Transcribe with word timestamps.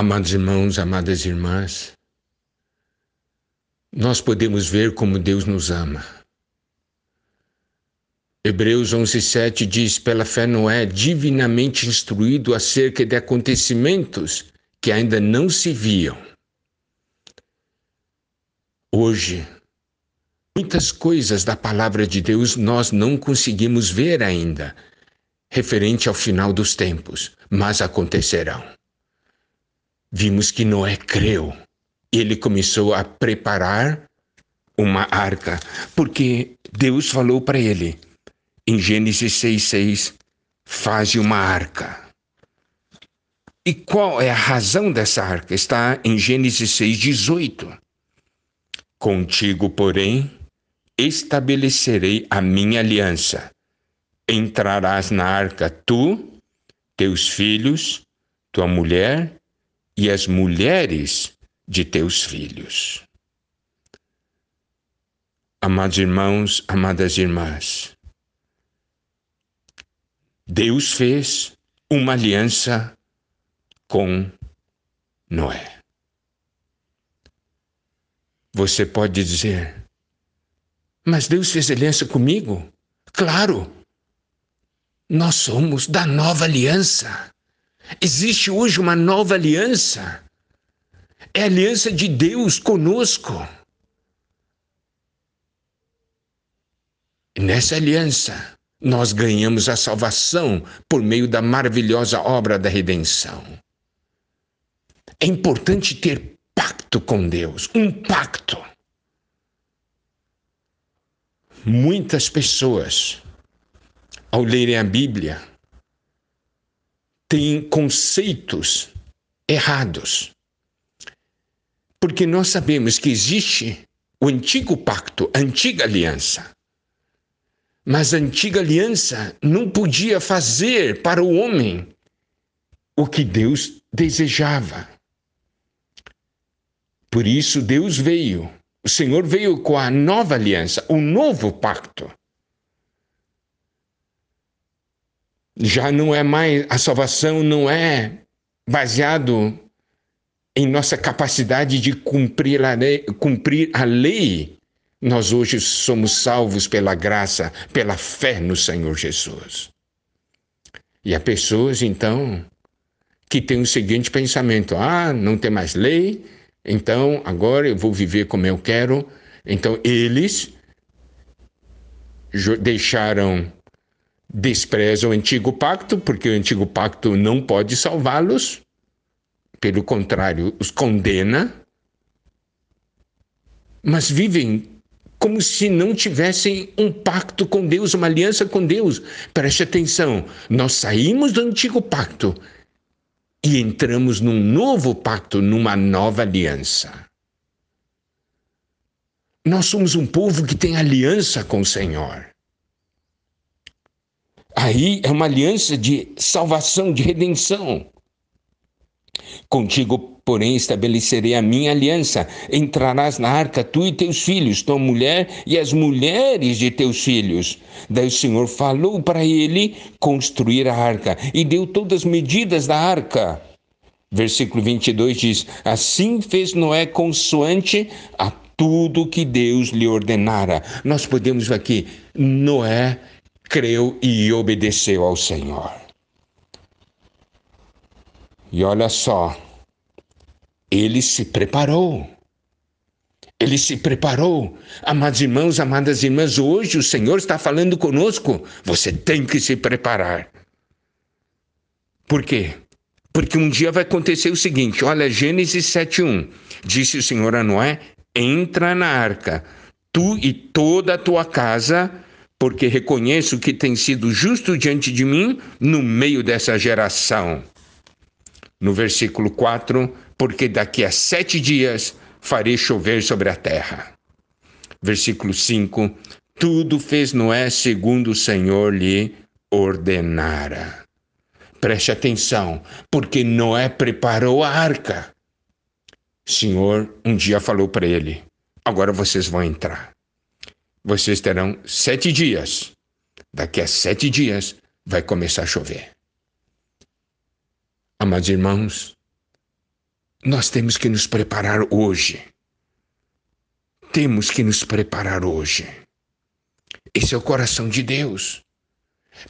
Amados 0.00 0.32
irmãos, 0.32 0.78
amadas 0.78 1.24
irmãs, 1.26 1.92
nós 3.92 4.20
podemos 4.20 4.68
ver 4.68 4.94
como 4.94 5.18
Deus 5.18 5.44
nos 5.44 5.72
ama. 5.72 6.06
Hebreus 8.46 8.94
11:7 8.94 9.66
diz: 9.66 9.98
"Pela 9.98 10.24
fé 10.24 10.46
Noé, 10.46 10.86
divinamente 10.86 11.88
instruído 11.88 12.54
acerca 12.54 13.04
de 13.04 13.16
acontecimentos 13.16 14.44
que 14.80 14.92
ainda 14.92 15.18
não 15.18 15.50
se 15.50 15.72
viam." 15.72 16.16
Hoje, 18.94 19.44
muitas 20.56 20.92
coisas 20.92 21.42
da 21.42 21.56
palavra 21.56 22.06
de 22.06 22.20
Deus 22.20 22.54
nós 22.54 22.92
não 22.92 23.16
conseguimos 23.16 23.90
ver 23.90 24.22
ainda, 24.22 24.76
referente 25.50 26.08
ao 26.08 26.14
final 26.14 26.52
dos 26.52 26.76
tempos, 26.76 27.36
mas 27.50 27.82
acontecerão. 27.82 28.77
Vimos 30.10 30.50
que 30.50 30.64
Noé 30.64 30.96
creu 30.96 31.54
ele 32.12 32.36
começou 32.36 32.94
a 32.94 33.04
preparar 33.04 34.02
uma 34.76 35.06
arca, 35.10 35.60
porque 35.94 36.52
Deus 36.72 37.10
falou 37.10 37.40
para 37.40 37.58
ele 37.58 37.98
em 38.66 38.78
Gênesis 38.78 39.32
6:6, 39.34 40.14
faze 40.64 41.18
uma 41.18 41.36
arca. 41.36 42.08
E 43.64 43.74
qual 43.74 44.20
é 44.20 44.30
a 44.30 44.34
razão 44.34 44.90
dessa 44.90 45.22
arca? 45.22 45.54
Está 45.54 46.00
em 46.04 46.18
Gênesis 46.18 46.70
6:18. 46.70 47.76
Contigo, 48.98 49.70
porém, 49.70 50.30
estabelecerei 50.96 52.26
a 52.30 52.40
minha 52.40 52.80
aliança. 52.80 53.50
Entrarás 54.28 55.10
na 55.10 55.24
arca 55.24 55.70
tu, 55.70 56.40
teus 56.96 57.28
filhos, 57.28 58.02
tua 58.52 58.66
mulher 58.66 59.37
e 59.98 60.08
as 60.08 60.28
mulheres 60.28 61.36
de 61.66 61.84
teus 61.84 62.22
filhos. 62.22 63.02
Amados 65.60 65.98
irmãos, 65.98 66.62
amadas 66.68 67.18
irmãs, 67.18 67.96
Deus 70.46 70.92
fez 70.92 71.58
uma 71.90 72.12
aliança 72.12 72.96
com 73.88 74.30
Noé. 75.28 75.82
Você 78.54 78.86
pode 78.86 79.24
dizer, 79.24 79.84
mas 81.04 81.26
Deus 81.26 81.50
fez 81.50 81.72
aliança 81.72 82.06
comigo? 82.06 82.72
Claro! 83.12 83.68
Nós 85.10 85.34
somos 85.34 85.88
da 85.88 86.06
nova 86.06 86.44
aliança. 86.44 87.34
Existe 88.00 88.50
hoje 88.50 88.80
uma 88.80 88.94
nova 88.94 89.34
aliança. 89.34 90.22
É 91.32 91.42
a 91.42 91.46
aliança 91.46 91.90
de 91.90 92.08
Deus 92.08 92.58
conosco. 92.58 93.32
E 97.36 97.40
nessa 97.40 97.76
aliança, 97.76 98.58
nós 98.80 99.12
ganhamos 99.12 99.68
a 99.68 99.76
salvação 99.76 100.64
por 100.88 101.02
meio 101.02 101.26
da 101.26 101.42
maravilhosa 101.42 102.20
obra 102.20 102.58
da 102.58 102.68
redenção. 102.68 103.42
É 105.20 105.26
importante 105.26 105.94
ter 105.94 106.36
pacto 106.54 107.00
com 107.00 107.28
Deus, 107.28 107.68
um 107.74 107.90
pacto. 107.90 108.56
Muitas 111.64 112.28
pessoas, 112.28 113.20
ao 114.30 114.42
lerem 114.42 114.78
a 114.78 114.84
Bíblia, 114.84 115.42
têm 117.28 117.60
conceitos 117.68 118.88
errados. 119.46 120.30
Porque 122.00 122.26
nós 122.26 122.48
sabemos 122.48 122.98
que 122.98 123.10
existe 123.10 123.86
o 124.20 124.28
antigo 124.28 124.76
pacto, 124.76 125.30
a 125.34 125.38
antiga 125.38 125.84
aliança. 125.84 126.50
Mas 127.84 128.12
a 128.12 128.18
antiga 128.18 128.60
aliança 128.60 129.36
não 129.42 129.68
podia 129.68 130.20
fazer 130.20 131.02
para 131.02 131.22
o 131.22 131.34
homem 131.34 131.88
o 132.96 133.06
que 133.06 133.24
Deus 133.24 133.80
desejava. 133.92 134.88
Por 137.10 137.26
isso 137.26 137.62
Deus 137.62 137.96
veio, 137.96 138.52
o 138.84 138.88
Senhor 138.88 139.26
veio 139.26 139.60
com 139.62 139.78
a 139.78 139.90
nova 139.90 140.34
aliança, 140.34 140.84
o 140.88 141.00
novo 141.00 141.52
pacto. 141.52 142.10
Já 145.60 145.90
não 145.90 146.14
é 146.14 146.22
mais, 146.22 146.66
a 146.68 146.78
salvação 146.78 147.42
não 147.42 147.68
é 147.68 148.12
baseado 148.68 149.58
em 150.54 150.66
nossa 150.66 150.96
capacidade 150.96 151.80
de 151.80 151.92
cumprir 151.92 152.64
a 152.64 152.74
lei, 152.74 152.98
cumprir 153.18 153.70
a 153.72 153.84
lei. 153.84 154.56
Nós 155.00 155.32
hoje 155.32 155.60
somos 155.60 156.22
salvos 156.22 156.66
pela 156.66 156.94
graça, 156.94 157.52
pela 157.72 157.96
fé 157.96 158.40
no 158.40 158.56
Senhor 158.56 158.96
Jesus. 158.96 159.70
E 161.04 161.14
há 161.14 161.20
pessoas, 161.20 161.82
então, 161.82 162.44
que 163.28 163.40
têm 163.40 163.60
o 163.60 163.66
seguinte 163.66 164.10
pensamento: 164.10 164.76
ah, 164.76 165.12
não 165.12 165.36
tem 165.36 165.50
mais 165.50 165.74
lei, 165.74 166.24
então 166.64 167.22
agora 167.24 167.68
eu 167.68 167.76
vou 167.76 167.92
viver 167.92 168.26
como 168.26 168.46
eu 168.46 168.58
quero. 168.58 169.08
Então 169.46 169.78
eles 169.84 170.52
deixaram 172.60 173.50
desprezam 174.32 175.10
o 175.10 175.12
antigo 175.12 175.52
pacto, 175.52 175.98
porque 175.98 176.28
o 176.28 176.32
antigo 176.32 176.66
pacto 176.66 177.16
não 177.16 177.40
pode 177.40 177.76
salvá-los, 177.76 178.60
pelo 179.60 179.82
contrário, 179.82 180.54
os 180.60 180.70
condena, 180.70 181.52
mas 183.82 184.10
vivem 184.10 184.68
como 185.18 185.42
se 185.42 185.68
não 185.68 185.94
tivessem 185.94 186.72
um 186.78 186.92
pacto 186.92 187.46
com 187.46 187.66
Deus, 187.66 187.94
uma 187.94 188.06
aliança 188.06 188.46
com 188.46 188.64
Deus. 188.64 189.02
Preste 189.34 189.64
atenção, 189.64 190.24
nós 190.48 190.74
saímos 190.74 191.32
do 191.32 191.40
antigo 191.40 191.82
pacto 191.82 192.34
e 193.44 193.58
entramos 193.58 194.20
num 194.20 194.38
novo 194.38 194.94
pacto, 194.94 195.42
numa 195.42 195.74
nova 195.74 196.22
aliança. 196.22 197.06
Nós 199.44 199.66
somos 199.66 199.94
um 199.94 200.06
povo 200.06 200.44
que 200.44 200.54
tem 200.54 200.76
aliança 200.76 201.42
com 201.42 201.60
o 201.60 201.66
Senhor. 201.66 202.26
Aí 204.60 205.00
é 205.04 205.10
uma 205.12 205.26
aliança 205.26 205.78
de 205.78 206.08
salvação, 206.16 206.92
de 206.92 207.00
redenção. 207.00 207.86
Contigo, 209.48 210.20
porém, 210.24 210.56
estabelecerei 210.56 211.36
a 211.36 211.40
minha 211.40 211.70
aliança. 211.70 212.26
Entrarás 212.52 213.20
na 213.20 213.28
arca, 213.28 213.62
tu 213.62 213.86
e 213.86 213.92
teus 213.92 214.20
filhos, 214.20 214.60
tua 214.60 214.76
mulher 214.76 215.28
e 215.46 215.56
as 215.56 215.72
mulheres 215.72 216.58
de 216.58 216.72
teus 216.72 217.04
filhos. 217.04 217.60
Daí 217.88 218.08
o 218.08 218.10
Senhor 218.10 218.48
falou 218.48 219.00
para 219.00 219.24
ele 219.24 219.76
construir 220.00 220.66
a 220.66 220.74
arca 220.74 221.16
e 221.32 221.44
deu 221.44 221.64
todas 221.64 222.00
as 222.00 222.04
medidas 222.04 222.66
da 222.66 222.76
arca. 222.76 223.40
Versículo 224.10 224.60
22 224.60 225.16
diz: 225.16 225.46
Assim 225.64 226.20
fez 226.20 226.52
Noé 226.52 226.84
consoante 226.84 227.88
a 228.18 228.32
tudo 228.56 229.06
que 229.06 229.24
Deus 229.24 229.68
lhe 229.68 229.86
ordenara. 229.86 230.64
Nós 230.84 231.06
podemos 231.06 231.52
aqui, 231.52 231.86
Noé 232.12 232.98
creu 233.48 233.98
e 234.02 234.32
obedeceu 234.32 235.02
ao 235.02 235.16
Senhor. 235.16 235.72
E 238.50 238.64
olha 238.64 238.88
só, 238.88 239.36
ele 240.70 241.02
se 241.02 241.24
preparou. 241.24 242.08
Ele 243.40 243.56
se 243.56 243.76
preparou. 243.76 244.58
Amados 244.82 245.20
irmãos, 245.20 245.60
amadas 245.60 246.02
irmãs, 246.02 246.38
hoje 246.38 246.78
o 246.78 246.82
Senhor 246.82 247.18
está 247.18 247.38
falando 247.38 247.78
conosco. 247.78 248.44
Você 248.64 248.92
tem 248.92 249.24
que 249.24 249.38
se 249.38 249.56
preparar. 249.56 250.28
Por 252.08 252.24
quê? 252.24 252.54
Porque 253.12 253.38
um 253.38 253.48
dia 253.48 253.70
vai 253.70 253.82
acontecer 253.82 254.30
o 254.30 254.36
seguinte: 254.36 254.84
olha, 254.84 255.08
Gênesis 255.08 255.66
7,1. 255.66 256.28
Disse 256.64 256.98
o 256.98 257.02
Senhor 257.02 257.36
a 257.36 257.44
Noé: 257.44 257.80
entra 258.14 258.74
na 258.74 258.86
arca, 258.86 259.44
tu 259.92 260.18
e 260.18 260.32
toda 260.32 260.94
a 260.94 260.98
tua 260.98 261.24
casa 261.24 261.92
porque 262.38 262.68
reconheço 262.68 263.38
que 263.38 263.52
tem 263.52 263.74
sido 263.74 264.12
justo 264.12 264.56
diante 264.56 264.92
de 264.92 265.04
mim 265.04 265.40
no 265.58 265.82
meio 265.82 266.22
dessa 266.22 266.56
geração. 266.58 267.42
No 268.60 268.72
versículo 268.72 269.30
4, 269.30 269.92
porque 270.16 270.48
daqui 270.48 270.84
a 270.84 270.90
sete 270.90 271.40
dias 271.40 271.96
farei 272.20 272.56
chover 272.56 273.02
sobre 273.02 273.28
a 273.28 273.34
terra. 273.36 273.92
Versículo 274.80 275.34
5, 275.34 275.90
tudo 276.38 276.78
fez 276.78 277.12
Noé 277.12 277.50
segundo 277.50 278.12
o 278.12 278.14
Senhor 278.14 278.72
lhe 278.72 279.14
ordenara. 279.50 280.84
Preste 281.60 281.90
atenção, 281.90 282.62
porque 282.88 283.24
Noé 283.24 283.68
preparou 283.68 284.44
a 284.44 284.48
arca. 284.48 285.12
O 286.26 286.30
Senhor 286.30 286.94
um 287.04 287.16
dia 287.16 287.40
falou 287.40 287.68
para 287.68 287.86
ele: 287.86 288.22
agora 288.64 288.92
vocês 288.92 289.26
vão 289.26 289.42
entrar 289.42 289.97
vocês 290.88 291.20
terão 291.20 291.58
sete 291.66 292.10
dias. 292.10 292.72
Daqui 293.32 293.60
a 293.60 293.66
sete 293.66 294.08
dias 294.08 294.56
vai 294.86 295.02
começar 295.02 295.42
a 295.42 295.46
chover. 295.46 295.90
Amados 297.98 298.30
irmãos, 298.30 298.96
nós 300.24 300.48
temos 300.48 300.78
que 300.78 300.88
nos 300.88 301.06
preparar 301.06 301.60
hoje. 301.70 302.24
Temos 303.92 304.30
que 304.30 304.42
nos 304.42 304.64
preparar 304.64 305.26
hoje. 305.26 305.68
Esse 306.94 307.14
é 307.14 307.18
o 307.18 307.22
coração 307.22 307.68
de 307.68 307.82
Deus. 307.82 308.42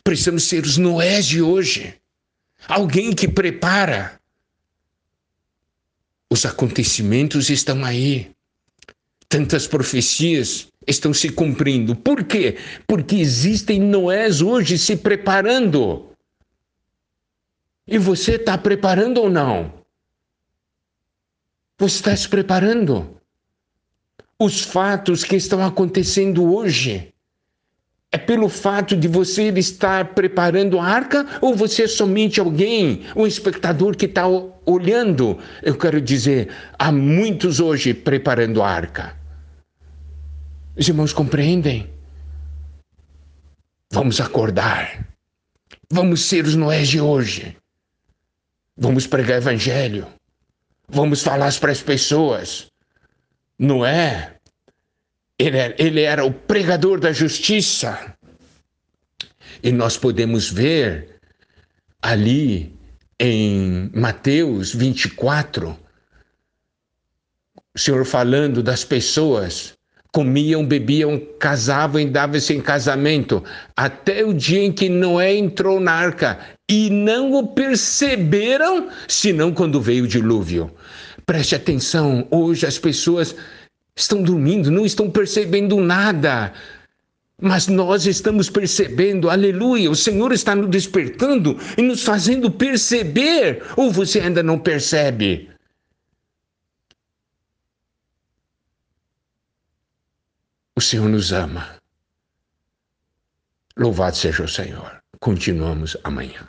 Precisamos 0.05 0.44
ser 0.44 0.64
os 0.64 0.76
Noés 0.76 1.26
de 1.26 1.43
hoje. 1.43 1.93
Alguém 2.69 3.12
que 3.12 3.26
prepara. 3.26 4.20
Os 6.31 6.46
acontecimentos 6.46 7.50
estão 7.50 7.84
aí. 7.84 8.31
Tantas 9.28 9.66
profecias 9.66 10.69
estão 10.86 11.12
se 11.12 11.30
cumprindo. 11.30 11.94
Por 11.94 12.25
quê? 12.25 12.56
Porque 12.86 13.16
existem 13.16 13.80
Noés 13.80 14.40
hoje 14.40 14.78
se 14.78 14.96
preparando. 14.96 16.10
E 17.86 17.98
você 17.98 18.36
está 18.36 18.56
preparando 18.56 19.19
ou 19.19 19.30
não? 19.30 19.72
Você 21.78 21.96
está 21.96 22.16
se 22.16 22.28
preparando? 22.28 23.20
Os 24.38 24.62
fatos 24.62 25.25
que 25.25 25.36
estão 25.36 25.64
acontecendo 25.64 26.54
hoje 26.54 27.12
é 28.10 28.16
pelo 28.16 28.49
fato 28.49 28.96
de 28.96 29.06
você 29.06 29.49
estar 29.50 30.14
preparando 30.14 30.78
a 30.78 30.84
arca 30.84 31.26
ou 31.43 31.55
você 31.55 31.82
é 31.82 31.88
somente 31.88 32.40
alguém, 32.40 33.05
um 33.14 33.26
espectador 33.26 33.94
que 33.96 34.06
está 34.06 34.26
olhando? 34.64 35.38
Eu 35.62 35.76
quero 35.76 36.00
dizer, 36.00 36.49
há 36.78 36.90
muitos 36.90 37.60
hoje 37.60 37.93
preparando 37.93 38.62
a 38.62 38.70
arca. 38.70 39.14
Os 40.75 40.88
irmãos 40.88 41.12
compreendem? 41.12 41.90
Vamos 43.90 44.20
acordar. 44.20 45.06
Vamos 45.90 46.22
ser 46.22 46.44
os 46.46 46.55
Noés 46.55 46.88
de 46.88 47.00
hoje. 47.00 47.56
Vamos 48.76 49.06
pregar 49.06 49.38
evangelho. 49.38 50.06
Vamos 50.88 51.22
falar 51.22 51.52
para 51.58 51.72
as 51.72 51.82
pessoas. 51.82 52.69
Noé 53.58 54.38
ele 55.38 55.56
era, 55.56 55.75
ele 55.79 56.00
era 56.00 56.25
o 56.25 56.32
pregador 56.32 56.99
da 56.99 57.12
justiça. 57.12 58.14
E 59.62 59.70
nós 59.73 59.96
podemos 59.96 60.50
ver 60.50 61.20
ali 62.02 62.76
em 63.19 63.90
Mateus 63.94 64.75
24, 64.75 65.76
o 67.75 67.79
Senhor 67.79 68.05
falando 68.05 68.62
das 68.62 68.85
pessoas 68.85 69.76
comiam, 70.12 70.64
bebiam, 70.64 71.20
casavam 71.38 72.00
e 72.00 72.06
davam-se 72.06 72.55
em 72.55 72.61
casamento, 72.61 73.44
até 73.76 74.25
o 74.25 74.32
dia 74.32 74.62
em 74.62 74.73
que 74.73 74.88
Noé 74.88 75.37
entrou 75.37 75.79
na 75.79 75.93
arca 75.93 76.38
e 76.69 76.88
não 76.91 77.34
o 77.34 77.49
perceberam, 77.49 78.88
senão 79.06 79.52
quando 79.52 79.81
veio 79.81 80.05
o 80.05 80.08
dilúvio. 80.08 80.73
Preste 81.26 81.55
atenção, 81.55 82.26
hoje 82.31 82.67
as 82.67 82.79
pessoas 82.79 83.37
estão 84.00 84.22
dormindo, 84.22 84.70
não 84.70 84.86
estão 84.86 85.10
percebendo 85.10 85.76
nada. 85.80 86.52
Mas 87.40 87.68
nós 87.68 88.06
estamos 88.06 88.50
percebendo, 88.50 89.30
aleluia, 89.30 89.90
o 89.90 89.94
Senhor 89.96 90.32
está 90.32 90.54
nos 90.54 90.70
despertando 90.70 91.56
e 91.76 91.82
nos 91.82 92.02
fazendo 92.02 92.50
perceber, 92.50 93.62
ou 93.76 93.92
você 93.92 94.20
ainda 94.20 94.42
não 94.42 94.58
percebe? 94.58 95.48
O 100.76 100.80
Senhor 100.80 101.08
nos 101.08 101.32
ama. 101.32 101.76
Louvado 103.76 104.16
seja 104.16 104.44
o 104.44 104.48
Senhor. 104.48 105.00
Continuamos 105.20 105.96
amanhã. 106.02 106.46